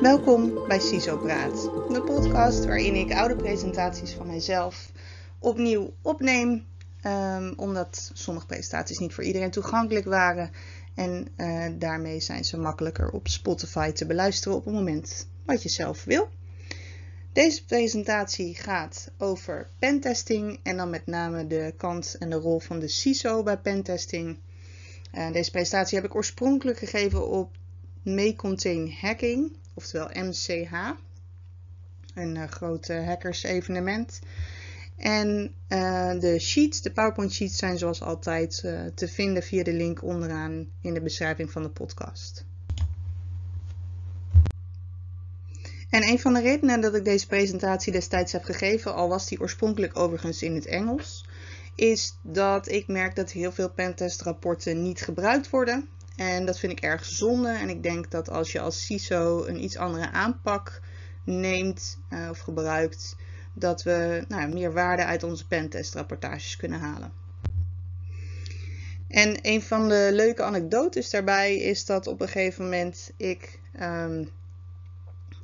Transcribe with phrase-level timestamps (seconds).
[0.00, 1.62] Welkom bij CISO Praat,
[1.92, 4.90] de podcast waarin ik oude presentaties van mijzelf
[5.38, 6.66] opnieuw opneem,
[7.06, 10.50] um, omdat sommige presentaties niet voor iedereen toegankelijk waren
[10.94, 15.68] en uh, daarmee zijn ze makkelijker op Spotify te beluisteren op het moment wat je
[15.68, 16.28] zelf wil.
[17.32, 22.78] Deze presentatie gaat over pentesting en dan met name de kant en de rol van
[22.78, 24.38] de CISO bij pentesting.
[25.14, 27.56] Uh, deze presentatie heb ik oorspronkelijk gegeven op
[28.02, 30.72] May Contain Hacking, oftewel MCH,
[32.14, 34.18] een uh, groot hackers evenement.
[34.96, 38.60] En uh, de sheets, de PowerPoint sheets, zijn zoals altijd
[38.94, 42.44] te vinden via de link onderaan in de beschrijving van de podcast.
[45.90, 49.40] En een van de redenen dat ik deze presentatie destijds heb gegeven, al was die
[49.40, 51.24] oorspronkelijk overigens in het Engels,
[51.74, 55.88] is dat ik merk dat heel veel pentestrapporten niet gebruikt worden.
[56.18, 57.48] En dat vind ik erg zonde.
[57.48, 60.80] En ik denk dat als je als CISO een iets andere aanpak
[61.24, 63.16] neemt uh, of gebruikt,
[63.52, 67.12] dat we nou, meer waarde uit onze pentestrapportages kunnen halen.
[69.08, 74.28] En een van de leuke anekdotes daarbij is dat op een gegeven moment ik, um,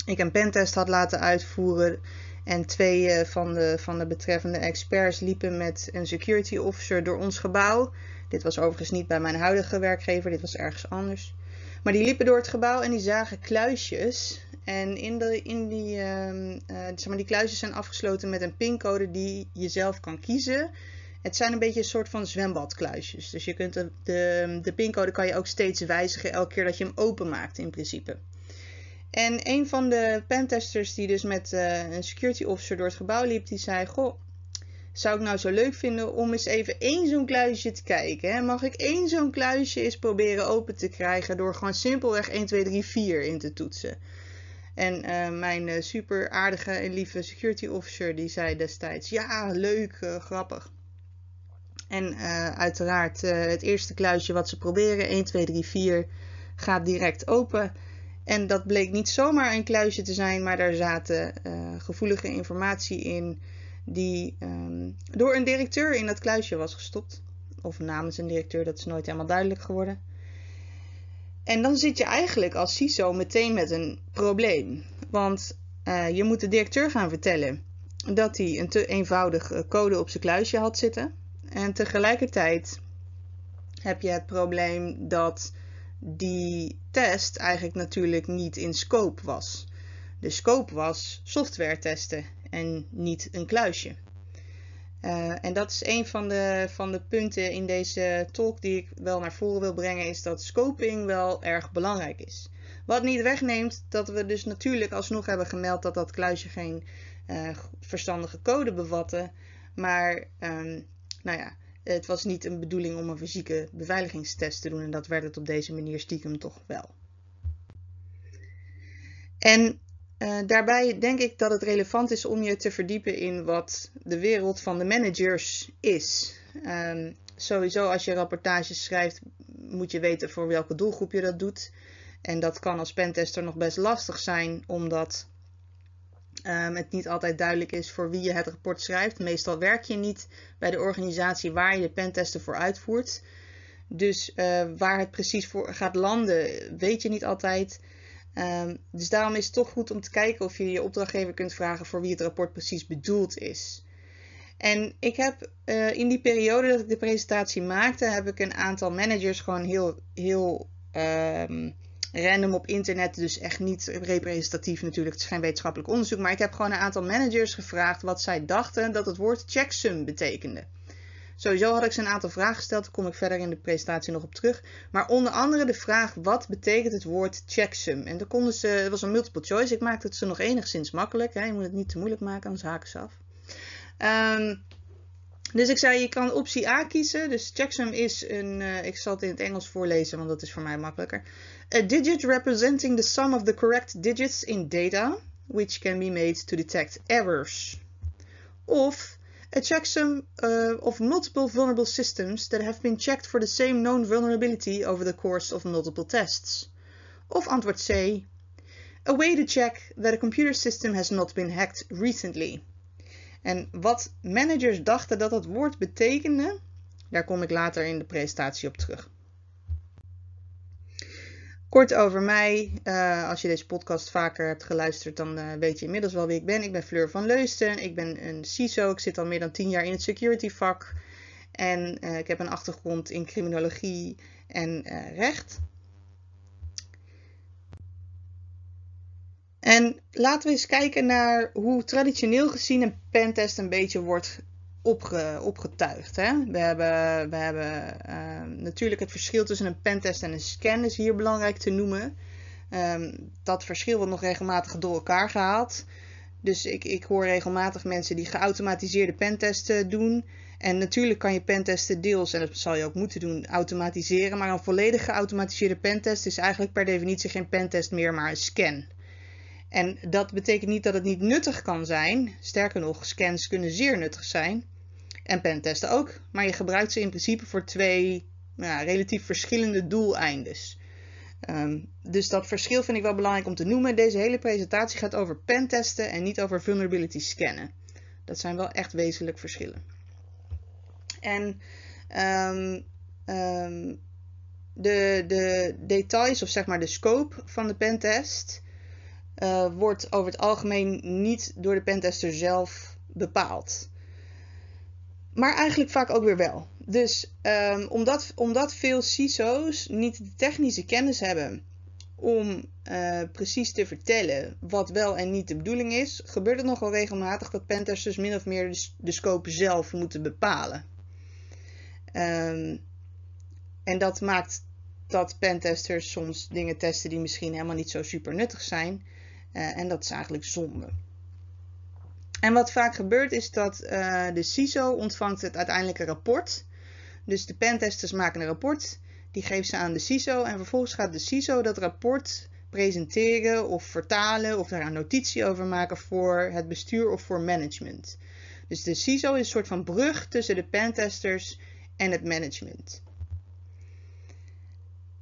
[0.06, 1.98] ik een pentest had laten uitvoeren.
[2.44, 7.38] En twee van, de, van de betreffende experts liepen met een security officer door ons
[7.38, 7.92] gebouw.
[8.28, 11.34] Dit was overigens niet bij mijn huidige werkgever, dit was ergens anders.
[11.82, 14.40] Maar die liepen door het gebouw en die zagen kluisjes.
[14.64, 18.56] En in, de, in die, uh, uh, zeg maar, die kluisjes zijn afgesloten met een
[18.56, 20.70] pincode die je zelf kan kiezen.
[21.22, 23.30] Het zijn een beetje een soort van zwembadkluisjes.
[23.30, 26.78] Dus je kunt de, de, de pincode kan je ook steeds wijzigen elke keer dat
[26.78, 28.16] je hem openmaakt in principe.
[29.10, 33.24] En een van de pentesters die dus met uh, een security officer door het gebouw
[33.24, 34.20] liep, die zei: Goh,
[34.94, 38.34] zou ik nou zo leuk vinden om eens even één zo'n kluisje te kijken?
[38.34, 38.40] Hè?
[38.40, 42.64] Mag ik één zo'n kluisje eens proberen open te krijgen door gewoon simpelweg 1, 2,
[42.64, 43.98] 3, 4 in te toetsen?
[44.74, 49.98] En uh, mijn uh, super aardige en lieve security officer die zei destijds: Ja, leuk,
[50.00, 50.72] uh, grappig.
[51.88, 52.16] En
[52.56, 56.06] uiteraard het eerste kluisje wat ze proberen, 1, 2, 3, 4,
[56.56, 57.72] gaat direct open.
[58.24, 61.34] En dat bleek niet zomaar een kluisje te zijn, maar daar zaten
[61.78, 63.42] gevoelige informatie in
[63.84, 67.22] die um, door een directeur in dat kluisje was gestopt.
[67.60, 70.00] Of namens een directeur, dat is nooit helemaal duidelijk geworden.
[71.44, 74.82] En dan zit je eigenlijk als CISO meteen met een probleem.
[75.10, 77.62] Want uh, je moet de directeur gaan vertellen
[78.12, 81.14] dat hij een te eenvoudige code op zijn kluisje had zitten.
[81.48, 82.80] En tegelijkertijd
[83.82, 85.52] heb je het probleem dat
[85.98, 89.66] die test eigenlijk natuurlijk niet in scope was.
[90.20, 93.94] De scope was software testen en niet een kluisje.
[95.02, 98.88] Uh, en dat is een van de, van de punten in deze talk die ik
[98.94, 102.48] wel naar voren wil brengen, is dat scoping wel erg belangrijk is.
[102.86, 106.84] Wat niet wegneemt dat we dus natuurlijk alsnog hebben gemeld dat dat kluisje geen
[107.26, 109.30] uh, verstandige code bevatte.
[109.74, 110.86] Maar um,
[111.22, 115.06] nou ja, het was niet een bedoeling om een fysieke beveiligingstest te doen en dat
[115.06, 116.94] werd het op deze manier stiekem toch wel.
[119.38, 119.80] En
[120.18, 124.18] uh, daarbij denk ik dat het relevant is om je te verdiepen in wat de
[124.18, 126.34] wereld van de managers is.
[126.66, 129.20] Um, sowieso als je rapportages schrijft
[129.56, 131.72] moet je weten voor welke doelgroep je dat doet.
[132.22, 135.26] En dat kan als pentester nog best lastig zijn omdat
[136.46, 139.18] um, het niet altijd duidelijk is voor wie je het rapport schrijft.
[139.18, 140.28] Meestal werk je niet
[140.58, 143.22] bij de organisatie waar je de pentesten voor uitvoert.
[143.88, 146.48] Dus uh, waar het precies voor gaat landen
[146.78, 147.80] weet je niet altijd.
[148.34, 151.54] Um, dus daarom is het toch goed om te kijken of je je opdrachtgever kunt
[151.54, 153.84] vragen voor wie het rapport precies bedoeld is.
[154.56, 158.54] En ik heb uh, in die periode dat ik de presentatie maakte, heb ik een
[158.54, 161.74] aantal managers gewoon heel, heel um,
[162.12, 166.38] random op internet, dus echt niet representatief natuurlijk, het is geen wetenschappelijk onderzoek, maar ik
[166.38, 170.64] heb gewoon een aantal managers gevraagd wat zij dachten dat het woord checksum betekende.
[171.36, 174.12] Sowieso had ik ze een aantal vragen gesteld, daar kom ik verder in de presentatie
[174.12, 174.62] nog op terug.
[174.90, 178.02] Maar onder andere de vraag, wat betekent het woord checksum?
[178.02, 180.90] En daar konden ze, het was een multiple choice, ik maakte het ze nog enigszins
[180.90, 181.34] makkelijk.
[181.34, 181.44] Hè?
[181.44, 183.12] Je moet het niet te moeilijk maken, anders haken ze af.
[184.38, 184.62] Um,
[185.54, 187.30] dus ik zei, je kan optie A kiezen.
[187.30, 190.52] Dus checksum is een, uh, ik zal het in het Engels voorlezen, want dat is
[190.52, 191.22] voor mij makkelijker.
[191.74, 195.16] A digit representing the sum of the correct digits in data,
[195.46, 197.80] which can be made to detect errors.
[198.64, 199.18] Of
[199.56, 204.04] a checksum uh, of multiple vulnerable systems that have been checked for the same known
[204.04, 206.68] vulnerability over the course of multiple tests.
[207.30, 208.26] Of antwoord C.
[209.06, 212.64] A way to check that a computer system has not been hacked recently.
[213.44, 216.58] En wat managers dachten dat dat woord betekende,
[217.10, 219.10] daar kom ik later in de presentatie op terug.
[221.74, 222.72] Kort over mij.
[222.84, 226.36] Uh, als je deze podcast vaker hebt geluisterd, dan uh, weet je inmiddels wel wie
[226.36, 226.62] ik ben.
[226.62, 227.78] Ik ben Fleur van Leusden.
[227.78, 228.90] Ik ben een CISO.
[228.90, 230.94] Ik zit al meer dan 10 jaar in het security vak.
[231.52, 234.16] En uh, ik heb een achtergrond in criminologie
[234.46, 234.82] en
[235.14, 235.60] recht.
[239.60, 244.40] En laten we eens kijken naar hoe traditioneel gezien een pentest een beetje wordt
[244.84, 246.16] opge, opgetuigd.
[246.16, 246.44] Hè?
[246.44, 250.96] We hebben, we hebben uh, natuurlijk het verschil tussen een pentest en een scan is
[250.96, 252.16] hier belangrijk te noemen.
[252.70, 255.84] Um, dat verschil wordt nog regelmatig door elkaar gehaald.
[256.40, 260.24] Dus ik, ik hoor regelmatig mensen die geautomatiseerde pentesten doen.
[260.58, 264.38] En natuurlijk kan je pentesten deels, en dat zal je ook moeten doen, automatiseren.
[264.38, 268.84] Maar een volledig geautomatiseerde pentest is eigenlijk per definitie geen pentest meer, maar een scan.
[269.68, 272.32] En dat betekent niet dat het niet nuttig kan zijn.
[272.40, 274.64] Sterker nog, scans kunnen zeer nuttig zijn.
[275.24, 276.20] En pentesten ook.
[276.30, 280.78] Maar je gebruikt ze in principe voor twee nou, relatief verschillende doeleindes.
[281.50, 283.96] Um, dus dat verschil vind ik wel belangrijk om te noemen.
[283.96, 287.70] Deze hele presentatie gaat over pentesten en niet over vulnerability scannen.
[288.24, 289.84] Dat zijn wel echt wezenlijk verschillen.
[291.20, 291.60] En
[292.16, 292.84] um,
[293.34, 294.00] um,
[294.72, 298.62] de, de details, of zeg maar de scope van de pentest,
[299.42, 303.88] uh, wordt over het algemeen niet door de pentester zelf bepaald.
[305.34, 306.68] Maar eigenlijk vaak ook weer wel.
[306.78, 311.62] Dus um, omdat, omdat veel CISO's niet de technische kennis hebben
[312.14, 316.92] om uh, precies te vertellen wat wel en niet de bedoeling is, gebeurt het nogal
[316.92, 320.84] regelmatig dat pentesters min of meer de, scope zelf moeten bepalen.
[322.12, 322.80] Um,
[323.84, 324.64] en dat maakt
[325.06, 329.04] dat pentesters soms dingen testen die misschien helemaal niet zo super nuttig zijn.
[329.52, 330.88] Uh, en dat is eigenlijk zonde.
[332.44, 336.64] En wat vaak gebeurt is dat uh, de CISO ontvangt het uiteindelijke rapport.
[337.24, 338.98] Dus de pentesters maken een rapport,
[339.30, 343.84] die geven ze aan de CISO en vervolgens gaat de CISO dat rapport presenteren of
[343.84, 348.18] vertalen of daar een notitie over maken voor het bestuur of voor management.
[348.68, 351.60] Dus de CISO is een soort van brug tussen de pentesters
[351.96, 353.02] en het management.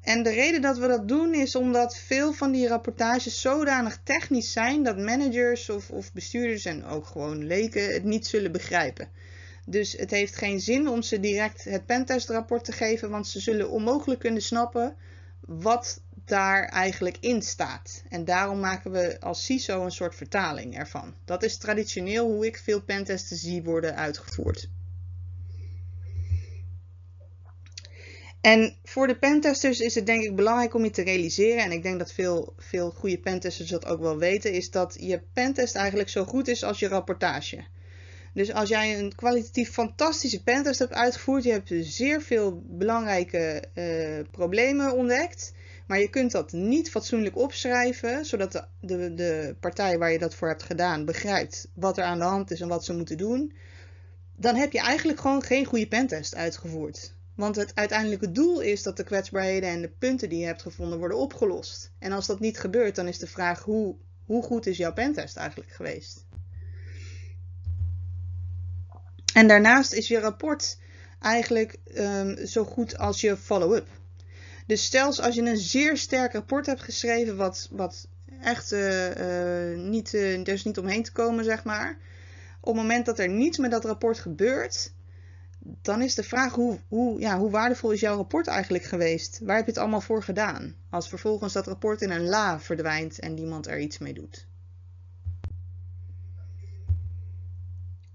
[0.02, 4.52] En de reden dat we dat doen is omdat veel van die rapportages zodanig technisch
[4.52, 9.08] zijn dat managers of, of bestuurders en ook gewoon leken het niet zullen begrijpen.
[9.66, 13.70] Dus het heeft geen zin om ze direct het pentestrapport te geven, want ze zullen
[13.70, 14.96] onmogelijk kunnen snappen
[15.40, 18.02] wat daar eigenlijk in staat.
[18.08, 21.14] En daarom maken we als CISO een soort vertaling ervan.
[21.24, 24.68] Dat is traditioneel hoe ik veel pentesten zie worden uitgevoerd.
[28.42, 31.82] En voor de pentesters is het denk ik belangrijk om je te realiseren, en ik
[31.82, 36.08] denk dat veel, veel goede pentesters dat ook wel weten, is dat je pentest eigenlijk
[36.08, 37.64] zo goed is als je rapportage.
[38.34, 44.30] Dus als jij een kwalitatief fantastische pentest hebt uitgevoerd, je hebt zeer veel belangrijke uh,
[44.30, 45.52] problemen ontdekt,
[45.86, 50.34] maar je kunt dat niet fatsoenlijk opschrijven, zodat de, de, de partij waar je dat
[50.34, 53.52] voor hebt gedaan begrijpt wat er aan de hand is en wat ze moeten doen,
[54.36, 57.14] dan heb je eigenlijk gewoon geen goede pentest uitgevoerd.
[57.34, 60.98] Want het uiteindelijke doel is dat de kwetsbaarheden en de punten die je hebt gevonden
[60.98, 61.92] worden opgelost.
[61.98, 65.36] En als dat niet gebeurt, dan is de vraag hoe, hoe goed is jouw pentest
[65.36, 66.24] eigenlijk geweest?
[69.34, 70.78] En daarnaast is je rapport
[71.20, 73.86] eigenlijk um, zo goed als je follow-up.
[74.66, 78.08] Dus stel als je een zeer sterk rapport hebt geschreven, wat, wat
[78.40, 81.98] echt uh, uh, niet, uh, er is niet omheen te komen, zeg maar.
[82.60, 84.92] Op het moment dat er niets met dat rapport gebeurt,
[85.64, 89.40] dan is de vraag hoe, hoe, ja, hoe waardevol is jouw rapport eigenlijk geweest?
[89.42, 90.74] Waar heb je het allemaal voor gedaan?
[90.90, 94.46] Als vervolgens dat rapport in een la verdwijnt en niemand er iets mee doet.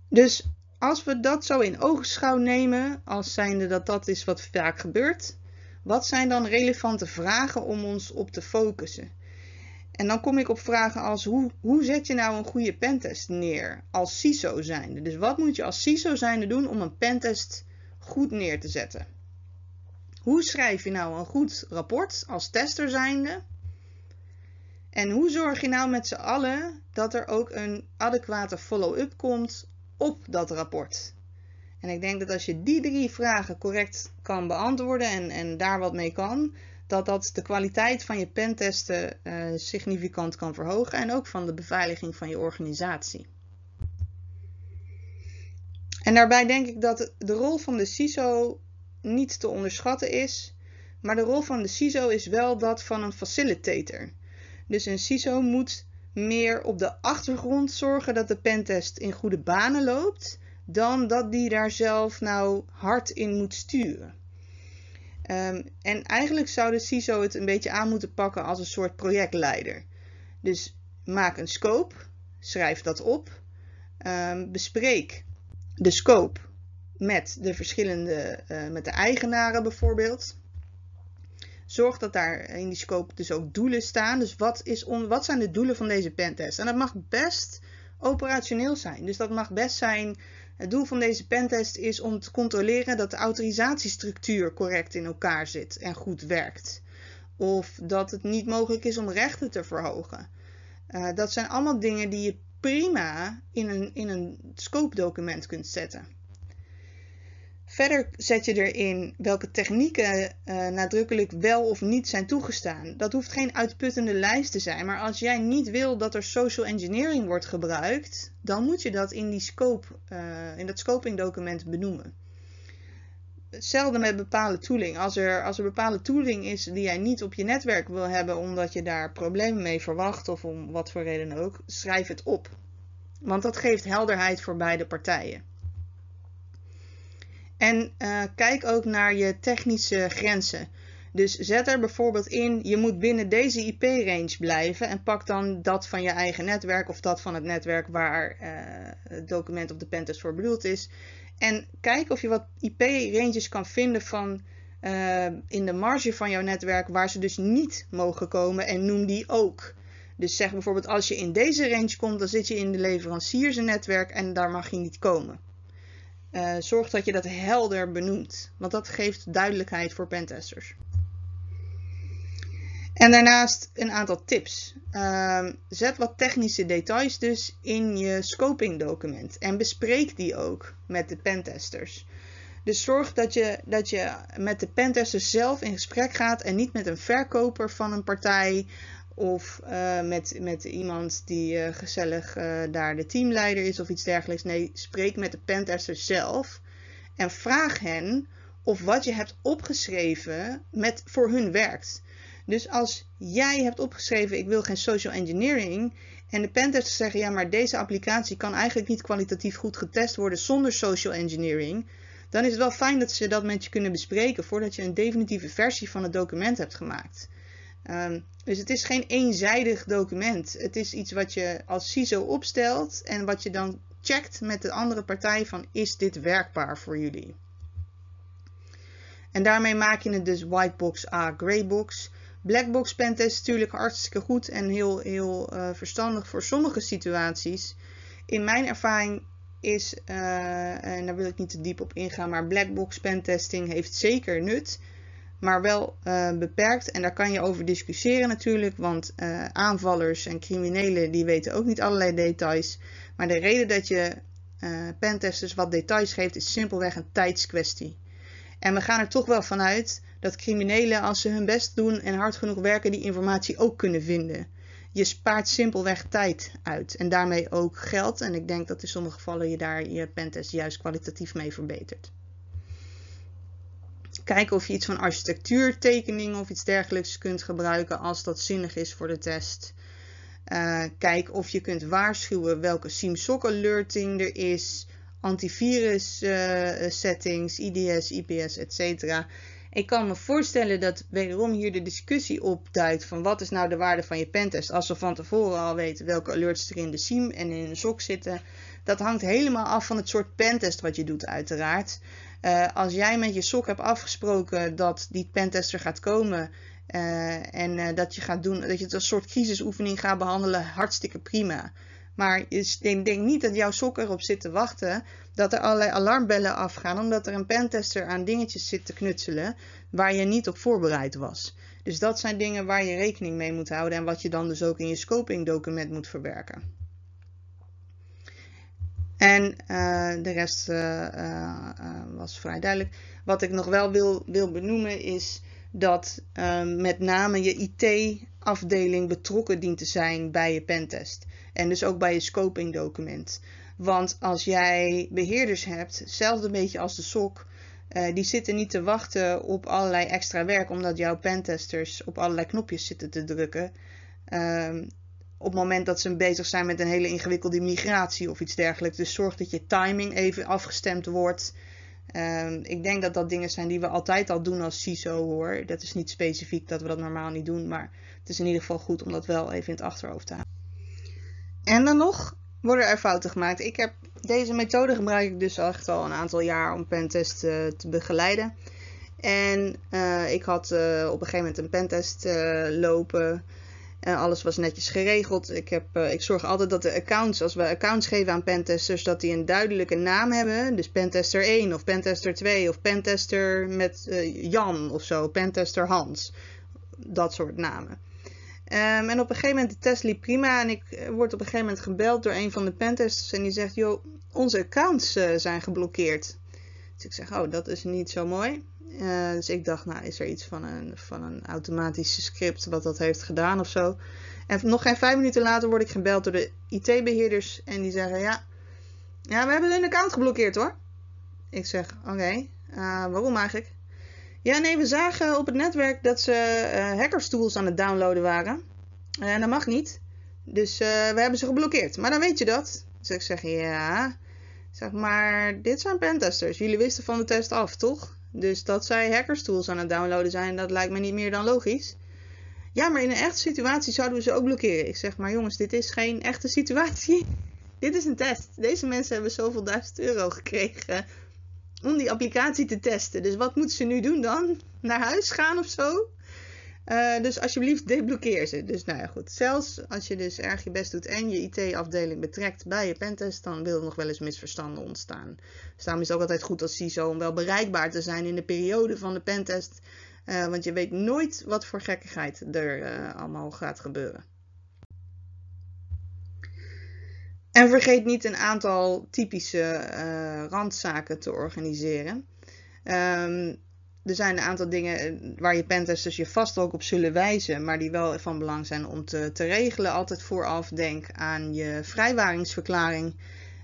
[0.10, 4.80] Dus als we dat zo in oogschouw nemen, als zijnde dat dat is wat vaak
[4.80, 5.38] gebeurt,
[5.82, 9.12] wat zijn dan relevante vragen om ons op te focussen?
[9.98, 13.30] En dan kom ik op vragen als hoe, hoe zet je nou een goede pentest
[13.30, 15.02] neer als CISO zijnde?
[15.02, 17.66] Dus wat moet je als CISO zijnde doen om een pentest
[17.98, 19.08] goed neer te zetten?
[20.22, 23.42] Hoe schrijf je nou een goed rapport als tester zijnde?
[24.90, 29.70] En hoe zorg je nou met z'n allen dat er ook een adequate follow-up komt
[29.98, 31.14] op dat rapport?
[31.80, 35.80] En ik denk dat als je die drie vragen correct kan beantwoorden en, en daar
[35.80, 36.56] wat mee kan,
[36.88, 41.54] dat dat de kwaliteit van je pentesten uh, significant kan verhogen en ook van de
[41.54, 43.28] beveiliging van je organisatie.
[46.04, 48.60] En daarbij denk ik dat de rol van de CISO
[49.02, 50.56] niet te onderschatten is,
[51.02, 54.10] maar de rol van de CISO is wel dat van een facilitator.
[54.68, 59.84] Dus een CISO moet meer op de achtergrond zorgen dat de pentest in goede banen
[59.84, 64.16] loopt, dan dat die daar zelf nou hard in moet sturen.
[65.28, 68.96] Ehm, en eigenlijk zou de CISO het een beetje aan moeten pakken als een soort
[68.96, 69.84] projectleider.
[70.42, 71.96] Dus maak een scope,
[72.40, 73.42] schrijf dat op,
[74.08, 75.26] um, bespreek
[75.76, 76.40] de scope
[76.98, 80.38] met de verschillende, uh, met de eigenaren bijvoorbeeld.
[81.66, 84.20] Zorg dat daar in die scope dus ook doelen staan.
[84.20, 86.60] Dus wat, is on, wat zijn de doelen van deze pentest?
[86.60, 87.62] En dat mag best
[88.00, 89.06] operationeel zijn.
[89.06, 90.16] Dus dat mag best zijn.
[90.58, 95.48] Het doel van deze pentest is om te controleren dat de autorisatiestructuur correct in elkaar
[95.48, 96.82] zit en goed werkt.
[97.36, 100.30] Of dat het niet mogelijk is om rechten te verhogen.
[100.90, 105.68] Uh, dat zijn allemaal dingen die je prima in een, in een scope document kunt
[105.68, 106.17] zetten.
[107.70, 112.94] Verder zet je erin welke technieken uh, nadrukkelijk wel of niet zijn toegestaan.
[112.98, 116.66] Dat hoeft geen uitputtende lijst te zijn, maar als jij niet wil dat er social
[116.66, 121.66] engineering wordt gebruikt, dan moet je dat in, die scope, uh, in dat scoping document
[121.66, 122.14] benoemen.
[123.50, 124.98] Hetzelfde met bepaalde tooling.
[124.98, 128.38] Als er, als er bepaalde tooling is die jij niet op je netwerk wil hebben
[128.38, 132.50] omdat je daar problemen mee verwacht of om wat voor reden ook, schrijf het op.
[133.20, 135.47] Want dat geeft helderheid voor beide partijen.
[137.58, 140.68] En uh, kijk ook naar je technische grenzen.
[141.12, 145.88] Dus zet er bijvoorbeeld in, je moet binnen deze IP-range blijven en pak dan dat
[145.88, 148.48] van je eigen netwerk of dat van het netwerk waar uh,
[149.10, 150.90] het document of de pentest voor bedoeld is.
[151.38, 154.42] En kijk of je wat IP-ranges kan vinden van
[154.82, 159.06] uh, in de marge van jouw netwerk waar ze dus niet mogen komen en noem
[159.06, 159.74] die ook.
[160.16, 164.10] Dus zeg bijvoorbeeld als je in deze range komt, dan zit je in de leveranciersnetwerk
[164.10, 165.40] en daar mag je niet komen.
[166.32, 170.76] Uh, zorg dat je dat helder benoemt, want dat geeft duidelijkheid voor pentesters.
[172.94, 174.76] En daarnaast een aantal tips.
[174.92, 181.10] Uh, zet wat technische details dus in je scoping document en bespreek die ook met
[181.10, 182.06] de pentesters.
[182.64, 186.74] Dus zorg dat je, dat je met de pentesters zelf in gesprek gaat en niet
[186.74, 188.66] met een verkoper van een partij
[189.18, 194.04] of uh, met, met iemand die uh, gezellig uh, daar de teamleider is of iets
[194.04, 194.44] dergelijks.
[194.44, 196.62] Nee, spreek met de pentester zelf.
[197.16, 198.28] En vraag hen
[198.64, 202.02] of wat je hebt opgeschreven met, voor hun werkt.
[202.46, 205.94] Dus als jij hebt opgeschreven, ik wil geen social engineering.
[206.30, 210.40] En de pentesters zeggen, ja, maar deze applicatie kan eigenlijk niet kwalitatief goed getest worden
[210.40, 211.86] zonder social engineering.
[212.30, 214.94] Dan is het wel fijn dat ze dat met je kunnen bespreken voordat je een
[214.94, 217.30] definitieve versie van het document hebt gemaakt.
[217.90, 220.54] Um, dus het is geen eenzijdig document.
[220.54, 224.72] Het is iets wat je als CISO opstelt en wat je dan checkt met de
[224.72, 227.36] andere partij van is dit werkbaar voor jullie.
[229.32, 232.12] En daarmee maak je het dus whitebox A graybox.
[232.42, 237.76] Blackbox pentest is natuurlijk hartstikke goed en heel, heel uh, verstandig voor sommige situaties.
[238.26, 239.22] In mijn ervaring
[239.60, 243.94] is, uh, en daar wil ik niet te diep op ingaan, maar blackbox pentesting heeft
[243.94, 244.80] zeker nut
[245.40, 246.92] maar wel uh, beperkt.
[246.92, 251.66] En daar kan je over discussiëren natuurlijk, want uh, aanvallers en criminelen die weten ook
[251.66, 252.80] niet allerlei details.
[253.16, 254.16] Maar de reden dat je
[254.60, 257.98] uh, pentesters wat details geeft is simpelweg een tijdskwestie.
[258.60, 262.16] En we gaan er toch wel vanuit dat criminelen als ze hun best doen en
[262.16, 264.48] hard genoeg werken die informatie ook kunnen vinden.
[264.92, 268.22] Je spaart simpelweg tijd uit en daarmee ook geld.
[268.22, 272.12] En ik denk dat in sommige gevallen je daar je pentest juist kwalitatief mee verbetert.
[274.28, 278.94] Kijken of je iets van architectuurtekeningen of iets dergelijks kunt gebruiken als dat zinnig is
[278.94, 279.74] voor de test.
[280.54, 284.88] Uh, kijk of je kunt waarschuwen welke SIEM-SOC alerting er is,
[285.20, 289.26] antivirus uh, settings, IDS, IPS, etc.
[289.72, 293.78] Ik kan me voorstellen dat wederom hier de discussie opduikt van wat is nou de
[293.78, 296.98] waarde van je pentest als we van tevoren al weten welke alerts er in de
[296.98, 298.42] SIEM en in de SOC zitten.
[298.84, 302.00] Dat hangt helemaal af van het soort pentest wat je doet uiteraard.
[302.42, 306.52] Uh, als jij met je SOC hebt afgesproken dat die pentester gaat komen
[306.96, 310.66] uh, en uh, dat je gaat doen, dat je het als soort crisisoefening gaat behandelen,
[310.66, 311.72] hartstikke prima.
[312.16, 312.46] Maar
[313.04, 315.04] denk niet dat jouw SOC erop zit te wachten
[315.34, 319.56] dat er allerlei alarmbellen afgaan, omdat er een pentester aan dingetjes zit te knutselen
[319.90, 321.56] waar je niet op voorbereid was.
[321.84, 324.64] Dus dat zijn dingen waar je rekening mee moet houden en wat je dan dus
[324.64, 326.77] ook in je scoping document moet verwerken.
[329.18, 331.70] En uh, de rest uh, uh,
[332.16, 332.96] was vrij duidelijk.
[333.26, 336.22] Wat ik nog wel wil, wil benoemen is dat
[336.64, 341.26] met name je IT-afdeling betrokken dient te zijn bij je pentest.
[341.54, 343.42] En dus ook bij je scoping document.
[343.78, 347.48] Want als jij beheerders hebt, hetzelfde beetje als de SOC,
[348.14, 352.86] die zitten niet te wachten op allerlei extra werk omdat jouw pentesters op allerlei knopjes
[352.86, 353.72] zitten te drukken.
[354.26, 354.84] Ehm,
[355.38, 358.98] op het moment dat ze bezig zijn met een hele ingewikkelde migratie of iets dergelijks.
[358.98, 361.54] Dus zorg dat je timing even afgestemd wordt.
[362.08, 365.64] Ehm, ik denk dat dat dingen zijn die we altijd al doen als CISO hoor.
[365.66, 368.62] Dat is niet specifiek dat we dat normaal niet doen, maar het is in ieder
[368.62, 370.56] geval goed om dat wel even in het achterhoofd te houden.
[371.64, 373.60] En dan nog worden er fouten gemaakt.
[373.60, 377.68] Ik heb deze methode gebruik ik dus echt al een aantal jaar om pentest uh,
[377.68, 378.54] te begeleiden.
[379.20, 382.26] En uh, ik had uh, op een gegeven moment een pentest
[382.80, 383.44] lopen.
[384.00, 385.52] En alles was netjes geregeld.
[385.52, 389.22] Ik, heb, ik zorg altijd dat de accounts, als we accounts geven aan pentesters, dat
[389.22, 390.76] die een duidelijke naam hebben.
[390.76, 396.34] Dus pentester 1 of pentester 2 of pentester met Jan of zo, pentester Hans.
[396.98, 398.00] Dat soort namen.
[398.72, 400.62] Um, en op een gegeven moment, de test liep prima.
[400.62, 403.34] En ik eh, word op een gegeven moment gebeld door een van de pentesters.
[403.34, 406.38] En die zegt, joh, onze accounts zijn geblokkeerd.
[406.96, 408.64] Dus ik zeg, oh, dat is niet zo mooi.
[408.92, 412.84] Uh, dus ik dacht, nou, is er iets van een, van een automatische script wat
[412.84, 413.98] dat heeft gedaan of zo.
[414.48, 417.62] En nog geen vijf minuten later word ik gebeld door de IT-beheerders.
[417.66, 418.44] En die zeggen, ja,
[419.22, 420.76] ja, we hebben hun account geblokkeerd hoor.
[421.50, 422.50] Ik zeg, oké, okay,
[423.10, 423.72] waarom eigenlijk?
[424.42, 428.62] Ja, nee, we zagen op het netwerk dat ze uh, hackerstools aan het downloaden waren.
[429.20, 430.00] En dat mag niet.
[430.44, 431.98] Dus uh, we hebben ze geblokkeerd.
[431.98, 432.86] Maar dan weet je dat.
[433.00, 434.18] Dus ik zeg, ja.
[434.72, 436.58] Zeg maar, dit zijn pentesters.
[436.58, 438.17] Jullie wisten van de test af, toch?
[438.32, 441.96] Dus dat zij hackerstools aan het downloaden zijn, dat lijkt me niet meer dan logisch.
[442.74, 444.88] Ja, maar in een echte situatie zouden we ze ook blokkeren.
[444.88, 447.26] Ik zeg, maar jongens, dit is geen echte situatie.
[447.80, 448.48] dit is een test.
[448.56, 451.06] Deze mensen hebben zoveel duizend euro gekregen
[451.84, 453.24] om die applicatie te testen.
[453.24, 454.62] Dus wat moeten ze nu doen dan?
[454.82, 456.10] Naar huis gaan of zo?
[456.92, 458.64] Uh, dus alsjeblieft deblokkeer ze.
[458.64, 459.32] Dus nou ja, goed.
[459.32, 463.44] Zelfs als je dus erg je best doet en je IT-afdeling betrekt bij je pentest,
[463.44, 465.38] dan wil er nog wel eens misverstanden ontstaan.
[465.76, 468.36] Dus daarom is het ook altijd goed als CISO om wel bereikbaar te zijn in
[468.36, 469.80] de periode van de pentest.
[470.26, 474.24] Uh, want je weet nooit wat voor gekkigheid er uh, allemaal gaat gebeuren.
[477.52, 482.26] En vergeet niet een aantal typische randzaken te organiseren.
[482.84, 483.66] Um,
[484.08, 487.80] er zijn een aantal dingen waar je pentesters je vast ook op zullen wijzen, maar
[487.80, 489.92] die wel van belang zijn om te, te regelen.
[489.92, 493.16] Altijd vooraf denk aan je vrijwaringsverklaring.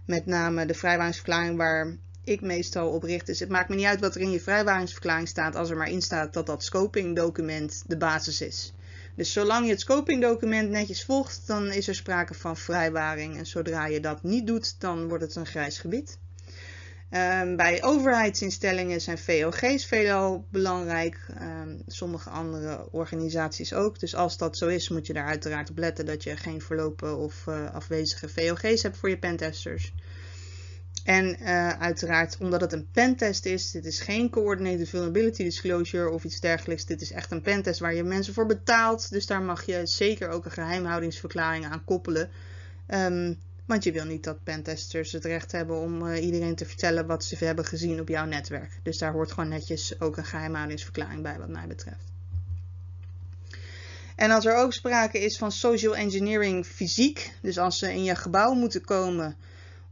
[0.06, 3.26] Met name de vrijwaringsverklaring waar ik meestal op richt.
[3.26, 5.90] Dus het maakt me niet uit wat er in je vrijwaringsverklaring staat, als er maar
[5.90, 8.74] in staat dat dat scoping document de basis is.
[9.16, 13.38] Dus zolang je het scopingdocument netjes volgt, dan is er sprake van vrijwaring.
[13.38, 16.18] En zodra je dat niet doet, dan wordt het een grijs gebied.
[17.16, 21.20] Um, bij overheidsinstellingen zijn VOG's veelal belangrijk.
[21.42, 24.00] Um, sommige andere organisaties ook.
[24.00, 27.18] Dus als dat zo is, moet je daar uiteraard op letten dat je geen verlopen
[27.18, 29.94] of uh, afwezige VOG's hebt voor je pentesters.
[31.04, 36.24] En uh, uiteraard, omdat het een pentest is, dit is geen coordinated vulnerability disclosure of
[36.24, 36.86] iets dergelijks.
[36.86, 39.10] Dit is echt een pentest waar je mensen voor betaalt.
[39.10, 42.30] Dus daar mag je zeker ook een geheimhoudingsverklaring aan koppelen.
[42.88, 47.06] Um, want je wil niet dat pentesters het recht hebben om uh, iedereen te vertellen
[47.08, 48.80] wat ze hebben gezien op jouw netwerk.
[48.84, 52.12] Dus daar hoort gewoon netjes ook een geheimhoudingsverklaring bij wat mij betreft.
[54.16, 58.16] En als er ook sprake is van social engineering fysiek, dus als ze in je
[58.16, 59.36] gebouw moeten komen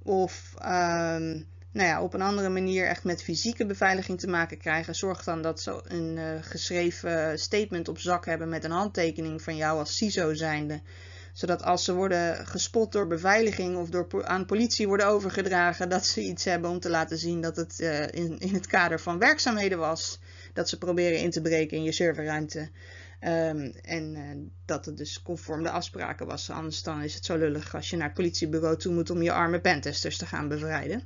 [0.03, 4.95] of um, nou ja, op een andere manier echt met fysieke beveiliging te maken krijgen,
[4.95, 9.55] zorg dan dat ze een uh, geschreven statement op zak hebben met een handtekening van
[9.55, 10.81] jou als CISO zijnde.
[11.33, 16.21] Zodat als ze worden gespot door beveiliging of door, aan politie worden overgedragen, dat ze
[16.21, 19.77] iets hebben om te laten zien dat het uh, in, in het kader van werkzaamheden
[19.77, 20.19] was.
[20.53, 22.59] Dat ze proberen in te breken in je serverruimte.
[23.23, 26.49] Um, en uh, dat het dus conform de afspraken was.
[26.49, 29.31] Anders dan is het zo lullig als je naar het politiebureau toe moet om je
[29.31, 31.03] arme pentesters te gaan bevrijden.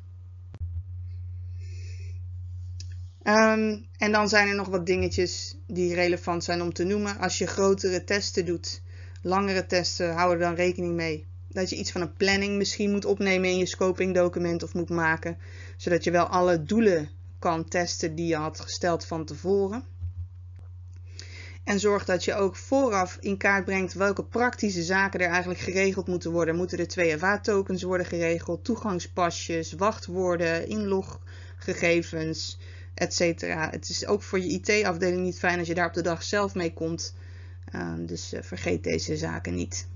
[3.23, 7.17] Um, en dan zijn er nog wat dingetjes die relevant zijn om te noemen.
[7.17, 8.81] Als je grotere testen doet,
[9.25, 11.27] langere testen, hou er dan rekening mee.
[11.49, 14.89] Dat je iets van een planning misschien moet opnemen in je scoping document of moet
[14.89, 15.37] maken.
[15.77, 17.09] Zodat je wel alle doelen
[17.39, 19.83] kan testen die je had gesteld van tevoren.
[21.63, 26.07] En zorg dat je ook vooraf in kaart brengt welke praktische zaken er eigenlijk geregeld
[26.07, 26.55] moeten worden.
[26.55, 32.59] Moeten er 2FA-tokens worden geregeld, toegangspasjes, wachtwoorden, inloggegevens,
[32.93, 33.41] etc.
[33.71, 36.55] Het is ook voor je IT-afdeling niet fijn als je daar op de dag zelf
[36.55, 37.13] mee komt.
[37.75, 39.87] Uh, dus uh, vergeet deze zaken niet.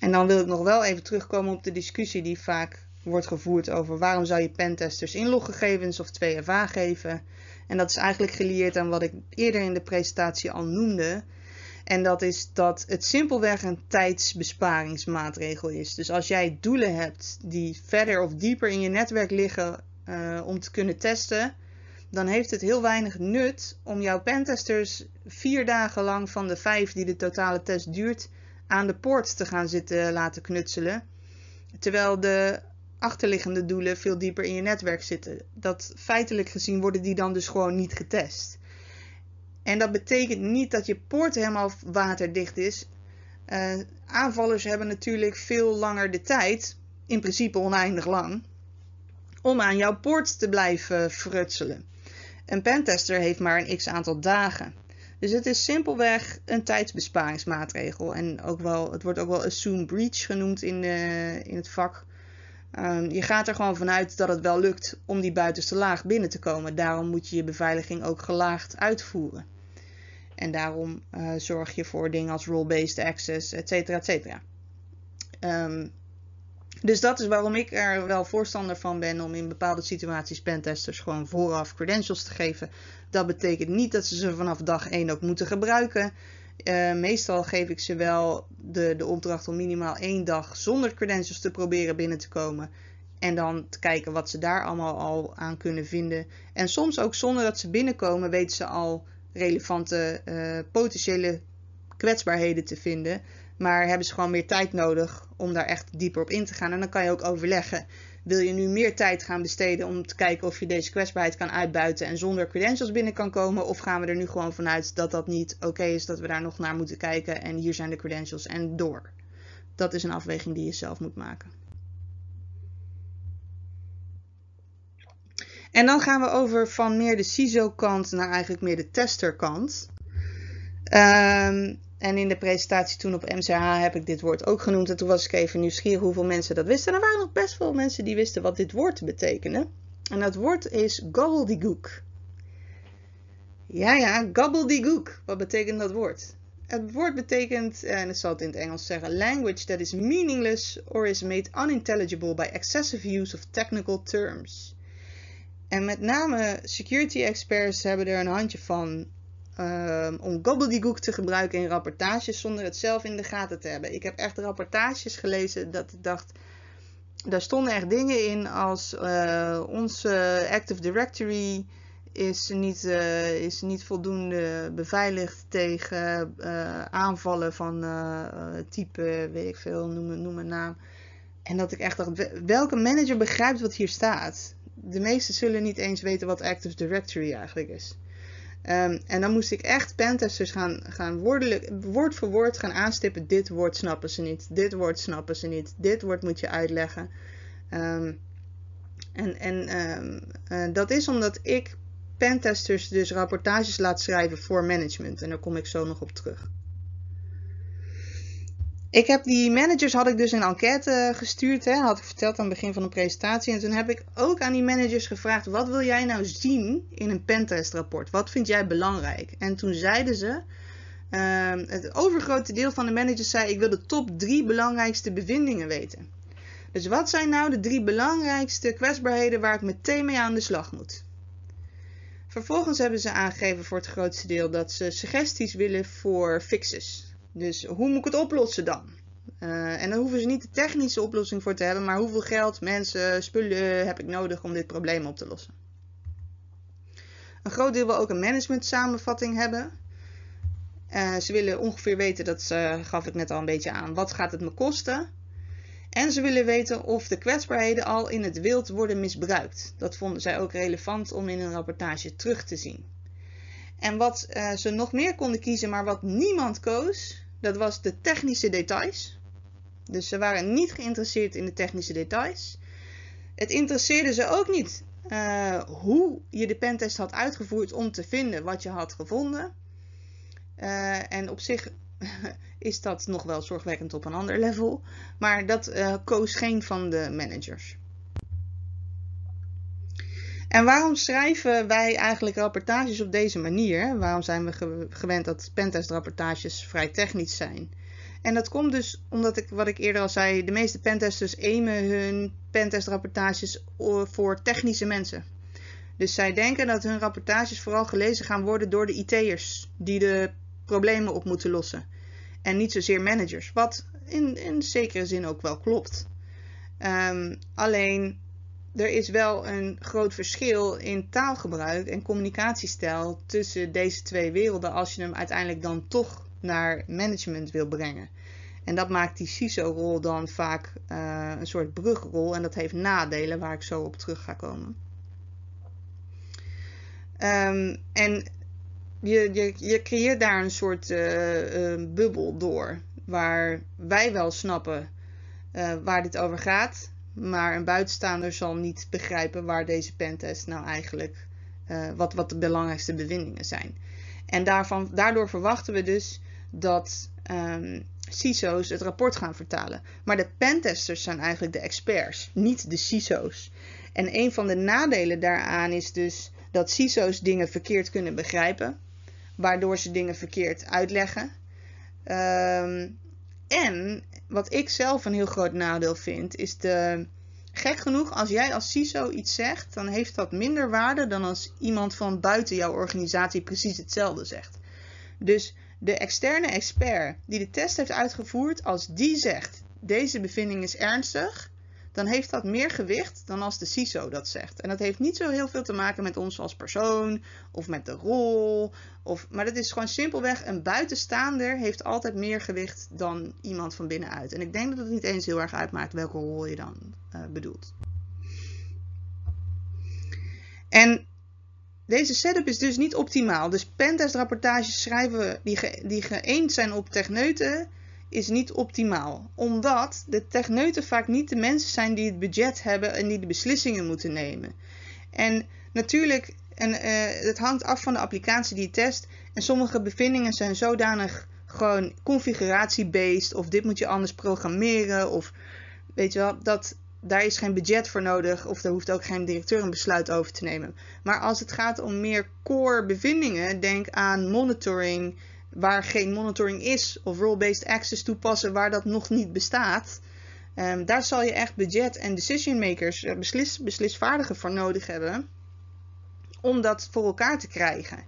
[0.00, 3.70] En dan wil ik nog wel even terugkomen op de discussie die vaak wordt gevoerd
[3.70, 7.22] over waarom zou je pentesters inloggegevens of 2FA geven.
[7.66, 11.22] En dat is eigenlijk gelieerd aan wat ik eerder in de presentatie al noemde.
[11.84, 15.94] En dat is dat het simpelweg een tijdsbesparingsmaatregel is.
[15.94, 20.60] Dus als jij doelen hebt die verder of dieper in je netwerk liggen uh, om
[20.60, 21.54] te kunnen testen,
[22.10, 26.92] dan heeft het heel weinig nut om jouw pentesters vier dagen lang van de vijf
[26.92, 28.28] die de totale test duurt
[28.66, 31.02] aan de poort te gaan zitten laten knutselen.
[31.78, 32.60] Terwijl de
[32.98, 35.40] achterliggende doelen veel dieper in je netwerk zitten.
[35.54, 38.58] Dat feitelijk gezien worden die dan dus gewoon niet getest.
[39.62, 42.88] En dat betekent niet dat je poort helemaal waterdicht is.
[43.48, 43.74] Uh,
[44.06, 48.42] aanvallers hebben natuurlijk veel langer de tijd, in principe oneindig lang,
[49.42, 51.84] om aan jouw poort te blijven frutselen.
[52.50, 54.74] Een pentester heeft maar een x aantal dagen.
[55.18, 58.14] Dus het is simpelweg een tijdsbesparingsmaatregel.
[58.14, 62.04] En ook wel, het wordt ook wel assume breach genoemd in, de, in het vak.
[62.78, 66.28] Um, je gaat er gewoon vanuit dat het wel lukt om die buitenste laag binnen
[66.28, 66.74] te komen.
[66.74, 69.46] Daarom moet je je beveiliging ook gelaagd uitvoeren.
[70.34, 74.42] En daarom uh, zorg je voor dingen als role-based access, et cetera, et cetera.
[75.40, 75.92] Um,
[76.80, 81.00] dus dat is waarom ik er wel voorstander van ben om in bepaalde situaties pentesters
[81.00, 82.70] gewoon vooraf credentials te geven.
[83.10, 86.12] Dat betekent niet dat ze ze vanaf dag 1 ook moeten gebruiken.
[86.64, 91.40] Uh, meestal geef ik ze wel de, de opdracht om minimaal één dag zonder credentials
[91.40, 92.70] te proberen binnen te komen.
[93.18, 96.26] En dan te kijken wat ze daar allemaal al aan kunnen vinden.
[96.52, 101.40] En soms ook zonder dat ze binnenkomen weten ze al relevante uh, potentiële
[101.96, 103.20] kwetsbaarheden te vinden.
[103.60, 106.72] Maar hebben ze gewoon meer tijd nodig om daar echt dieper op in te gaan.
[106.72, 107.86] En dan kan je ook overleggen.
[108.24, 111.50] Wil je nu meer tijd gaan besteden om te kijken of je deze kwetsbaarheid kan
[111.50, 113.66] uitbuiten en zonder credentials binnen kan komen?
[113.66, 116.40] Of gaan we er nu gewoon vanuit dat dat niet oké is, dat we daar
[116.42, 119.10] nog naar moeten kijken en hier zijn de credentials en door?
[119.74, 121.50] Dat is een afweging die je zelf moet maken.
[125.70, 129.88] En dan gaan we over van meer de CISO-kant naar eigenlijk meer de tester-kant.
[130.92, 134.90] Um, en in de presentatie toen op MCH heb ik dit woord ook genoemd.
[134.90, 136.92] En toen was ik even nieuwsgierig hoeveel mensen dat wisten.
[136.92, 139.66] En er waren nog best veel mensen die wisten wat dit woord betekende.
[140.10, 142.02] En dat woord is gobbledygook.
[143.66, 145.20] Ja, ja, gobbledygook.
[145.24, 146.34] Wat betekent dat woord?
[146.66, 150.80] Het woord betekent, en ik zal het in het Engels zeggen, language that is meaningless
[150.84, 154.76] or is made unintelligible by excessive use of technical terms.
[155.68, 159.06] En met name security experts hebben er een handje van
[159.60, 163.94] um, om gobbledygook te gebruiken in rapportages zonder het zelf in de gaten te hebben.
[163.94, 166.32] Ik heb echt rapportages gelezen dat ik dacht,
[167.24, 171.66] daar stonden echt dingen in als uh, onze Active Directory
[172.12, 177.84] is niet, uh, is niet voldoende beveiligd tegen uh, aanvallen van
[178.68, 180.76] type, weet ik veel, noem, noem een naam.
[181.42, 184.54] En dat ik echt dacht, welke manager begrijpt wat hier staat?
[184.74, 187.96] De meesten zullen niet eens weten wat Active Directory eigenlijk is.
[188.62, 193.26] Um, en dan moest ik echt pentesters gaan, gaan woordelijk, woord voor woord gaan aanstippen.
[193.26, 194.46] Dit woord snappen ze niet.
[194.50, 195.74] Dit woord snappen ze niet.
[195.76, 197.10] Dit woord moet je uitleggen.
[197.70, 198.18] Um,
[199.12, 200.20] en en um,
[200.52, 201.76] uh, dat is omdat ik
[202.16, 205.22] pentesters dus rapportages laat schrijven voor management.
[205.22, 206.50] En daar kom ik zo nog op terug.
[208.90, 212.44] Ik heb die managers had ik dus een enquête gestuurd, hè, had ik verteld aan
[212.44, 213.52] het begin van de presentatie.
[213.52, 217.10] En toen heb ik ook aan die managers gevraagd: wat wil jij nou zien in
[217.10, 218.10] een pentestrapport?
[218.10, 219.34] Wat vind jij belangrijk?
[219.38, 220.40] En toen zeiden ze:
[221.10, 225.68] uh, het overgrote deel van de managers zei: ik wil de top drie belangrijkste bevindingen
[225.68, 226.08] weten.
[226.72, 230.72] Dus wat zijn nou de drie belangrijkste kwetsbaarheden waar ik meteen mee aan de slag
[230.72, 231.04] moet?
[232.28, 237.09] Vervolgens hebben ze aangegeven voor het grootste deel dat ze suggesties willen voor fixes.
[237.32, 238.82] Dus hoe moet ik het oplossen dan?
[239.40, 242.60] Uh, en dan hoeven ze niet de technische oplossing voor te hebben, maar hoeveel geld,
[242.60, 245.54] mensen, spullen heb ik nodig om dit probleem op te lossen?
[247.42, 249.70] Een groot deel wil ook een management samenvatting hebben.
[250.94, 252.42] Uh, ze willen ongeveer weten, dat
[252.82, 255.08] gaf ik net al een beetje aan, wat gaat het me kosten?
[255.90, 259.74] En ze willen weten of de kwetsbaarheden al in het wild worden misbruikt.
[259.76, 262.84] Dat vonden zij ook relevant om in een rapportage terug te zien.
[263.80, 268.00] En wat uh, ze nog meer konden kiezen, maar wat niemand koos, dat was de
[268.00, 269.18] technische details.
[269.84, 272.58] Dus ze waren niet geïnteresseerd in de technische details.
[273.34, 278.44] Het interesseerde ze ook niet uh, hoe je de pentest had uitgevoerd om te vinden
[278.44, 279.52] wat je had gevonden.
[280.58, 281.68] Uh, en op zich
[282.58, 284.82] is dat nog wel zorgwekkend op een ander level.
[285.18, 285.72] Maar dat
[286.04, 287.78] koos geen van de managers.
[290.50, 293.98] En waarom schrijven wij eigenlijk rapportages op deze manier?
[293.98, 297.72] Waarom zijn we gewend dat pentestrapportages vrij technisch zijn?
[298.22, 301.84] En dat komt dus omdat ik, wat ik eerder al zei, de meeste pentesters aimen
[301.84, 303.64] hun pentestrapportages
[304.04, 305.24] voor technische mensen.
[305.96, 310.30] Dus zij denken dat hun rapportages vooral gelezen gaan worden door de IT'ers die de
[310.64, 311.86] problemen op moeten lossen.
[312.42, 316.06] En niet zozeer managers, wat in, in zekere zin ook wel klopt.
[316.78, 318.19] Um, alleen
[318.74, 324.94] er is wel een groot verschil in taalgebruik en communicatiestijl tussen deze twee werelden als
[324.94, 328.08] je hem uiteindelijk dan toch naar management wil brengen.
[328.64, 332.34] En dat maakt die CISO-rol dan vaak uh, een soort brugrol.
[332.34, 334.76] En dat heeft nadelen waar ik zo op terug ga komen.
[337.18, 338.24] Um, en
[339.00, 342.80] je, je, je creëert daar een soort uh, bubbel door.
[343.04, 344.88] Waar wij wel snappen
[345.84, 346.89] waar dit over gaat.
[347.12, 351.28] Maar een buitenstaander zal niet begrijpen waar deze pentest nou eigenlijk.
[351.96, 353.76] wat, wat de belangrijkste bevindingen zijn.
[354.26, 356.20] En daarvan, daardoor verwachten we dus
[356.50, 359.82] dat um, CISO's het rapport gaan vertalen.
[360.04, 363.52] Maar de pentesters zijn eigenlijk de experts, niet de CISO's.
[363.92, 368.78] En een van de nadelen daaraan is dus dat CISO's dingen verkeerd kunnen begrijpen,
[369.34, 371.30] waardoor ze dingen verkeerd uitleggen.
[372.04, 372.98] Um,
[373.48, 377.06] en wat ik zelf een heel groot nadeel vind, is de.
[377.52, 381.52] Gek genoeg, als jij als CISO iets zegt, dan heeft dat minder waarde dan als
[381.58, 384.58] iemand van buiten jouw organisatie precies hetzelfde zegt.
[385.18, 390.76] Dus de externe expert die de test heeft uitgevoerd, als die zegt deze bevinding is
[390.76, 391.50] ernstig,
[391.92, 394.60] dan heeft dat meer gewicht dan als de CISO dat zegt.
[394.60, 397.86] En dat heeft niet zo heel veel te maken met ons als persoon of met
[397.86, 398.72] de rol.
[399.02, 403.88] Of, maar dat is gewoon simpelweg een buitenstaander heeft altijd meer gewicht dan iemand van
[403.88, 404.32] binnenuit.
[404.32, 406.76] En ik denk dat het niet eens heel erg uitmaakt welke rol je dan
[407.14, 407.72] uh, bedoelt.
[410.68, 411.06] En
[411.86, 413.50] deze setup is dus niet optimaal.
[413.50, 417.68] Dus pentestrapportages schrijven die, ge, die geëend zijn op techneuten
[418.10, 419.30] is niet optimaal.
[419.34, 423.26] Omdat de techneuten vaak niet de mensen zijn die het budget hebben en die de
[423.26, 424.52] beslissingen moeten nemen.
[425.10, 426.76] En natuurlijk, en, uh,
[427.26, 429.06] het hangt af van de applicatie die je test.
[429.34, 433.34] En sommige bevindingen zijn zodanig gewoon configuratie-based.
[433.34, 435.10] Of dit moet je anders programmeren.
[435.10, 435.32] Of
[435.94, 439.24] weet je wel, dat daar is geen budget voor nodig of daar hoeft ook geen
[439.24, 440.74] directeur een besluit over te nemen.
[441.02, 445.16] Maar als het gaat om meer core bevindingen, denk aan monitoring
[445.50, 450.00] waar geen monitoring is of role-based access toepassen waar dat nog niet bestaat.
[450.54, 455.28] Um, daar zal je echt budget en decision makers, eh, beslis, beslisvaardigen voor nodig hebben
[456.40, 458.04] om dat voor elkaar te krijgen.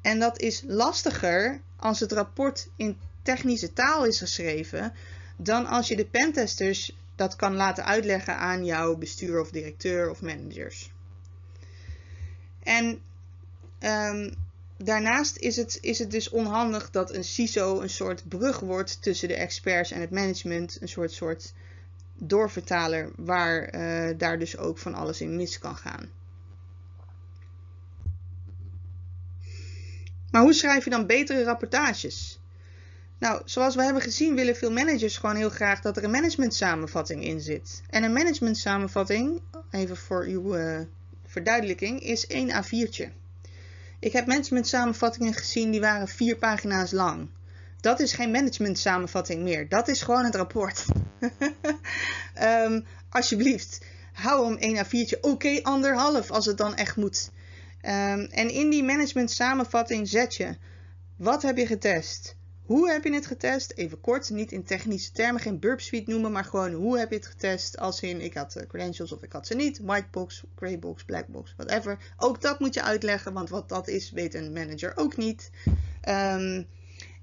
[0.00, 4.92] En dat is lastiger als het rapport in technische taal is geschreven
[5.36, 10.22] dan als je de pentesters dat kan laten uitleggen aan jouw bestuur of directeur of
[10.22, 10.90] managers.
[12.62, 13.00] En
[13.80, 14.34] um,
[14.84, 19.28] daarnaast is het, is het dus onhandig dat een CISO een soort brug wordt tussen
[19.28, 20.78] de experts en het management.
[20.80, 21.52] Een soort, soort
[22.14, 26.10] doorvertaler waar uh, daar dus ook van alles in mis kan gaan.
[30.30, 32.40] Maar hoe schrijf je dan betere rapportages?
[33.18, 36.54] Nou, zoals we hebben gezien willen veel managers gewoon heel graag dat er een management
[36.54, 37.82] samenvatting in zit.
[37.90, 39.40] En een management samenvatting,
[39.70, 40.80] even voor uw uh,
[41.26, 43.21] verduidelijking, is één A4'tje.
[44.02, 47.28] Ik heb management samenvattingen gezien die waren vier pagina's lang.
[47.80, 49.68] Dat is geen management samenvatting meer.
[49.68, 50.84] Dat is gewoon het rapport.
[52.40, 55.16] um, alsjeblieft, hou hem één A4'tje.
[55.20, 57.30] Oké, okay, anderhalf als het dan echt moet.
[57.82, 60.56] Um, en in die management samenvatting zet je,
[61.16, 62.36] wat heb je getest?
[62.72, 63.72] Hoe heb je het getest?
[63.76, 67.16] Even kort, niet in technische termen, geen burp suite noemen, maar gewoon hoe heb je
[67.16, 67.78] het getest?
[67.78, 71.98] Als in ik had uh, credentials of ik had ze niet, whitebox, graybox, blackbox, whatever.
[72.16, 75.50] Ook dat moet je uitleggen, want wat dat is weet een manager ook niet.
[76.08, 76.66] Um,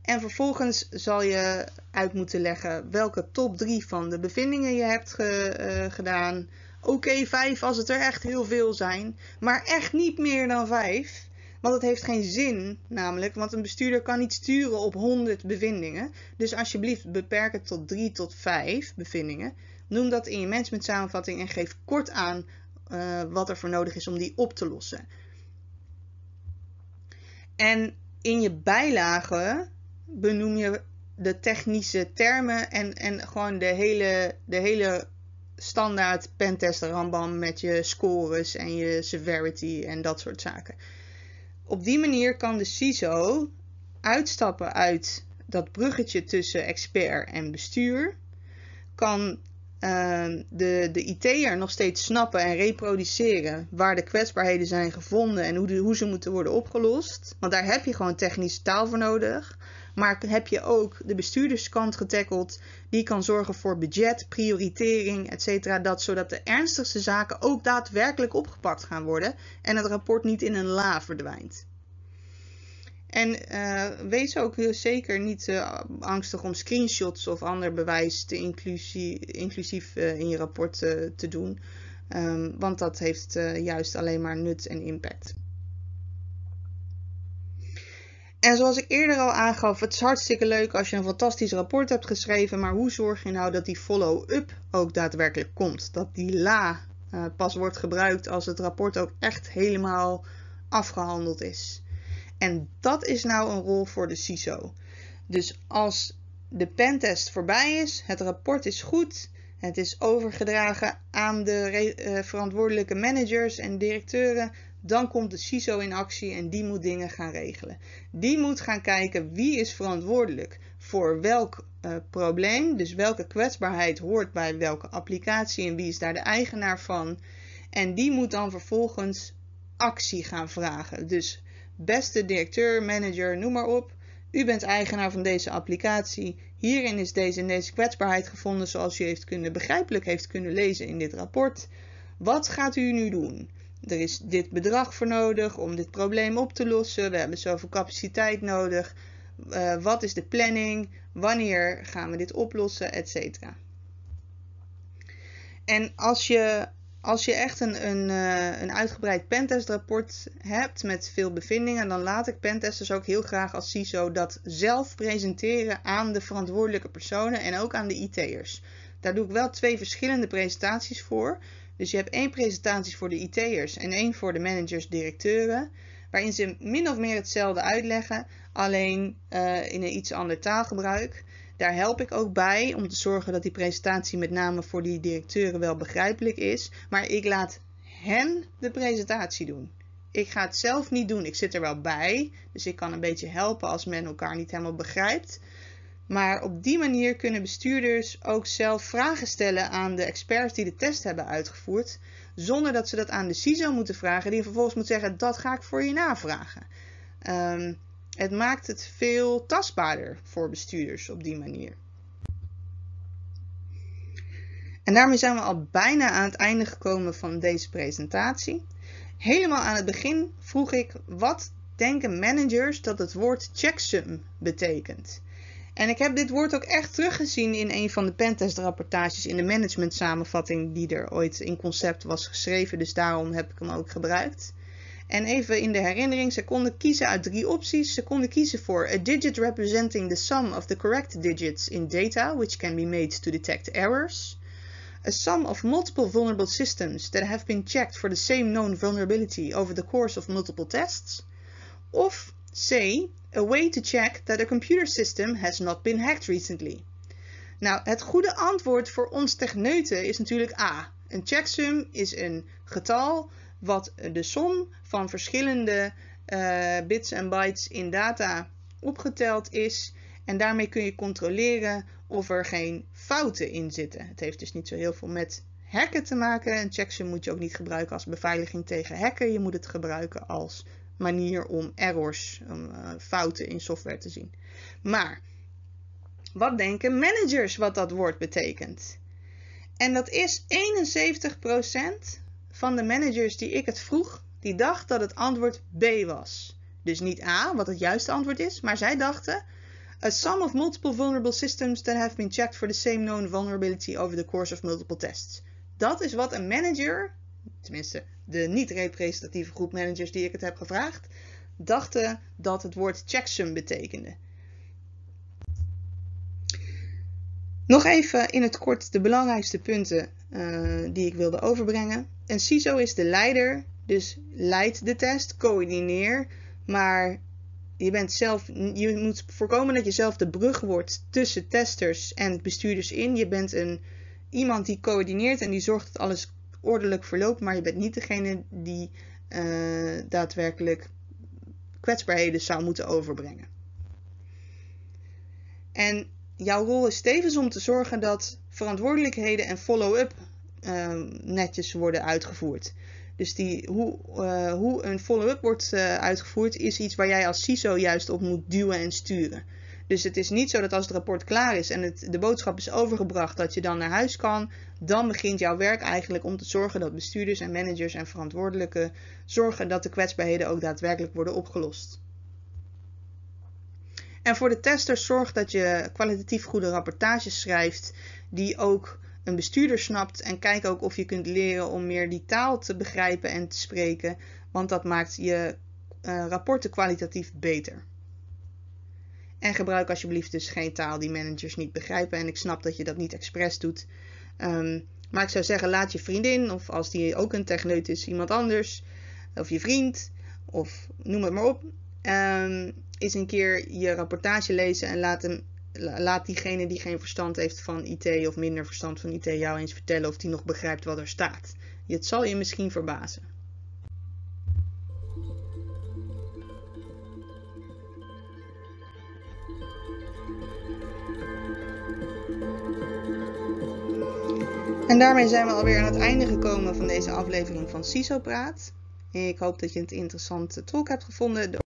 [0.02, 5.14] en vervolgens zal je uit moeten leggen welke top 3 van de bevindingen je hebt
[5.14, 6.50] ge, uh, gedaan.
[6.82, 10.68] Oké, okay, 5 als het er echt heel veel zijn, maar echt niet meer dan
[10.68, 11.28] 5.
[11.60, 16.13] Want het heeft geen zin, namelijk, want een bestuurder kan niet sturen op 100 bevindingen.
[16.38, 19.54] Dus alsjeblieft beperk het tot 3 tot 5 bevindingen.
[19.88, 22.45] Noem dat in je management samenvatting en geef kort aan
[22.91, 25.08] uh, wat er voor nodig is om die op te lossen.
[27.56, 29.67] En in je bijlage
[30.06, 30.82] benoem je
[31.15, 35.08] de technische termen en, en gewoon de hele, de hele
[35.56, 40.76] standaard pentest rambam met je scores en je severity en dat soort zaken.
[41.69, 43.49] Op die manier kan de CISO
[44.01, 48.15] uitstappen uit dat bruggetje tussen expert en bestuur.
[48.95, 49.39] Kan
[49.79, 55.55] uh, de, de IT'er nog steeds snappen en reproduceren waar de kwetsbaarheden zijn gevonden en
[55.55, 57.36] hoe, hoe ze moeten worden opgelost.
[57.39, 59.58] Want daar heb je gewoon technische taal voor nodig.
[59.95, 65.84] Maar heb je ook de bestuurderskant getackeld, die kan zorgen voor budget, prioritering, etc.
[65.84, 70.56] Dat, zodat de ernstigste zaken ook daadwerkelijk opgepakt gaan worden en het rapport niet in
[70.56, 71.67] een la verdwijnt.
[73.10, 79.19] En uh, wees ook zeker niet uh, angstig om screenshots of ander bewijs te inclusie,
[79.19, 80.78] inclusief uh, in je rapport
[81.15, 81.60] te doen.
[82.15, 85.34] Um, want dat heeft juist alleen maar nut en impact.
[88.39, 91.89] En zoals ik eerder al aangaf, het is hartstikke leuk als je een fantastisch rapport
[91.89, 95.93] hebt geschreven, maar hoe zorg je nou dat die follow-up ook daadwerkelijk komt?
[95.93, 96.80] Dat die la
[97.13, 100.25] uh, pas wordt gebruikt als het rapport ook echt helemaal
[100.69, 101.82] afgehandeld is.
[102.38, 104.73] En dat is nou een rol voor de CISO.
[105.25, 106.17] Dus als
[106.49, 112.95] de pentest voorbij is, het rapport is goed, het is overgedragen aan de uh, verantwoordelijke
[112.95, 117.78] managers en directeuren, dan komt de CISO in actie en die moet dingen gaan regelen.
[118.12, 124.32] Die moet gaan kijken wie is verantwoordelijk voor welk uh, probleem, dus welke kwetsbaarheid hoort
[124.32, 127.20] bij welke applicatie en wie is daar de eigenaar van.
[127.70, 129.34] En die moet dan vervolgens
[129.78, 131.08] actie gaan vragen.
[131.08, 131.44] Dus
[131.76, 133.92] beste directeur, manager, noem maar op.
[134.32, 136.36] U bent eigenaar van deze applicatie.
[136.58, 140.88] Hierin is deze en deze kwetsbaarheid gevonden zoals u heeft kunnen, begrijpelijk heeft kunnen lezen
[140.88, 141.68] in dit rapport.
[142.18, 143.50] Wat gaat u nu doen?
[143.84, 147.12] Er is dit bedrag voor nodig om dit probleem op te lossen.
[147.12, 148.96] We hebben zoveel capaciteit nodig.
[149.50, 150.89] Uh, wat is de planning?
[151.12, 152.92] Wanneer gaan we dit oplossen?
[152.92, 153.56] Etcetera.
[155.65, 156.68] En als je,
[157.02, 162.28] als je echt een, een, uh, een uitgebreid pentestrapport hebt met veel bevindingen, dan laat
[162.28, 167.58] ik pentesters ook heel graag als CISO dat zelf presenteren aan de verantwoordelijke personen en
[167.58, 168.62] ook aan de IT'ers.
[169.00, 171.38] Daar doe ik wel twee verschillende presentaties voor.
[171.80, 175.72] Dus je hebt één presentatie voor de IT'ers en één voor de managers, directeuren,
[176.12, 181.24] waarin ze min of meer hetzelfde uitleggen, alleen uh, in een iets ander taalgebruik.
[181.58, 185.00] Daar help ik ook bij om te zorgen dat die presentatie met name voor die
[185.00, 186.72] directeuren wel begrijpelijk is.
[186.89, 189.72] Maar ik laat hen de presentatie doen.
[190.12, 191.26] Ik ga het zelf niet doen.
[191.26, 192.32] Ik zit er wel bij.
[192.52, 195.39] Dus ik kan een beetje helpen als men elkaar niet helemaal begrijpt.
[196.10, 200.76] Maar op die manier kunnen bestuurders ook zelf vragen stellen aan de experts die de
[200.76, 202.00] test hebben uitgevoerd,
[202.36, 205.56] zonder dat ze dat aan de CISO moeten vragen, die vervolgens moet zeggen: dat ga
[205.56, 206.62] ik voor je navragen.
[207.28, 207.78] Um,
[208.17, 211.74] het maakt het veel tastbaarder voor bestuurders op die manier.
[214.84, 218.65] En daarmee zijn we al bijna aan het einde gekomen van deze presentatie.
[219.17, 225.22] Helemaal aan het begin vroeg ik: wat denken managers dat het woord checksum betekent?
[225.80, 229.44] En ik heb dit woord ook echt teruggezien in een van de pentest-rapportages in de
[229.44, 232.80] management samenvatting die er ooit in concept was geschreven.
[232.80, 234.54] Dus daarom heb ik hem ook gebruikt.
[235.08, 237.94] En even in de herinnering, ze konden kiezen uit drie opties.
[237.94, 242.36] Ze konden kiezen voor a digit representing the sum of the correct digits in data,
[242.36, 244.38] which can be made to detect errors.
[245.08, 249.54] A sum of multiple vulnerable systems that have been checked for the same known vulnerability
[249.54, 251.24] over the course of multiple tests.
[251.89, 253.10] Of C.
[253.36, 256.84] A way to check that a computer system has not been hacked recently.
[257.60, 260.92] Nou, het goede antwoord voor ons techneuten is natuurlijk A.
[261.08, 265.94] Een checksum is een getal wat de som van verschillende
[266.34, 269.94] uh, bits en bytes in data opgeteld is.
[270.26, 274.08] En daarmee kun je controleren of er geen fouten in zitten.
[274.08, 276.58] Het heeft dus niet zo heel veel met hacken te maken.
[276.58, 279.32] Een checksum moet je ook niet gebruiken als beveiliging tegen hacken.
[279.32, 280.65] Je moet het gebruiken als
[281.00, 284.34] manier om errors, om uh, fouten in software te zien.
[284.82, 285.22] Maar
[286.34, 288.98] wat denken managers wat dat woord betekent?
[289.78, 290.46] En dat is 71%
[292.52, 296.58] van de managers die ik het vroeg, die dacht dat het antwoord B was.
[296.84, 299.44] Dus niet A, wat het juiste antwoord is, maar zij dachten
[300.04, 303.98] a sum of multiple vulnerable systems that have been checked for the same known vulnerability
[303.98, 305.42] over the course of multiple tests.
[305.78, 307.16] Dat is wat een manager,
[307.62, 311.08] tenminste de niet-representatieve groep managers die ik het heb gevraagd,
[311.56, 314.15] dachten dat het woord checksum betekende.
[317.67, 322.08] Nog even in het kort de belangrijkste punten uh, die ik wilde overbrengen.
[322.25, 326.28] Een CISO is de leider, dus leidt de test, coördineer,
[326.65, 327.19] maar
[327.78, 332.41] je, bent zelf, je moet voorkomen dat je zelf de brug wordt tussen testers en
[332.41, 333.15] bestuurders in.
[333.15, 333.82] Je bent een,
[334.30, 338.43] iemand die coördineert en die zorgt dat alles ordelijk verloopt, maar je bent niet degene
[338.50, 338.91] die
[339.30, 340.89] uh, daadwerkelijk
[341.80, 343.45] kwetsbaarheden zou moeten overbrengen.
[345.72, 350.14] En jouw rol is tevens om te zorgen dat verantwoordelijkheden en follow-up
[350.62, 352.74] uh, netjes worden uitgevoerd.
[353.16, 357.78] Dus die, hoe, uh, hoe een follow-up wordt uitgevoerd is iets waar jij als CISO
[357.78, 359.43] juist op moet duwen en sturen.
[359.90, 362.72] Dus het is niet zo dat als het rapport klaar is en de boodschap is
[362.72, 364.52] overgebracht dat je dan naar huis kan.
[364.80, 368.94] Dan begint jouw werk eigenlijk om te zorgen dat bestuurders en managers en verantwoordelijken
[369.26, 372.02] zorgen dat de kwetsbaarheden ook daadwerkelijk worden opgelost.
[374.22, 377.94] En voor de testers zorg dat je kwalitatief goede rapportages schrijft
[378.30, 382.26] die ook een bestuurder snapt en kijk ook of je kunt leren om meer die
[382.26, 384.18] taal te begrijpen en te spreken,
[384.52, 385.56] want dat maakt je
[386.02, 387.88] uh, rapporten kwalitatief beter.
[389.40, 392.20] En gebruik alsjeblieft dus geen taal die managers niet begrijpen.
[392.20, 393.86] En ik snap dat je dat niet expres doet.
[394.38, 398.08] Um, maar ik zou zeggen, laat je vriendin, of als die ook een techneut is,
[398.08, 398.84] iemand anders,
[399.36, 400.12] of je vriend,
[400.46, 401.64] of noem het maar op,
[402.02, 405.42] um, eens een keer je rapportage lezen en laat, hem,
[405.98, 409.74] laat diegene die geen verstand heeft van IT of minder verstand van IT jou eens
[409.74, 411.54] vertellen of die nog begrijpt wat er staat.
[411.88, 413.24] Het zal je misschien verbazen.
[424.90, 428.72] En daarmee zijn we alweer aan het einde gekomen van deze aflevering van CISO Praat.
[429.12, 431.52] Ik hoop dat je het interessante talk hebt gevonden.
[431.52, 431.60] De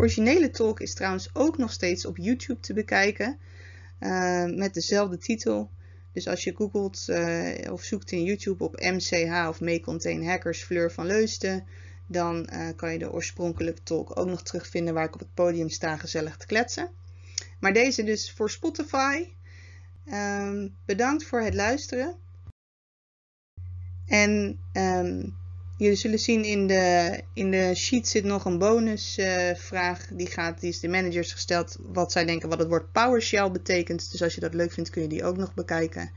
[0.00, 3.38] originele talk is trouwens ook nog steeds op YouTube te bekijken.
[4.00, 5.70] Uh, met dezelfde titel.
[6.12, 10.62] Dus als je googelt uh, of zoekt in YouTube op MCH of May Contain Hackers
[10.62, 11.66] Fleur van Leusden,
[12.06, 15.68] dan uh, kan je de oorspronkelijke talk ook nog terugvinden waar ik op het podium
[15.68, 16.90] sta gezellig te kletsen.
[17.60, 19.24] Maar deze dus voor Spotify.
[20.06, 22.16] Um, bedankt voor het luisteren.
[24.06, 25.36] En um,
[25.76, 30.10] jullie zullen zien in de, in de sheet zit nog een bonusvraag.
[30.10, 30.28] Uh, die,
[30.58, 34.10] die is de managers gesteld wat zij denken wat het woord PowerShell betekent.
[34.10, 36.10] Dus als je dat leuk vindt kun je die ook nog bekijken.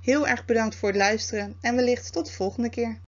[0.00, 2.98] Heel erg bedankt voor het luisteren en wellicht tot de volgende keer.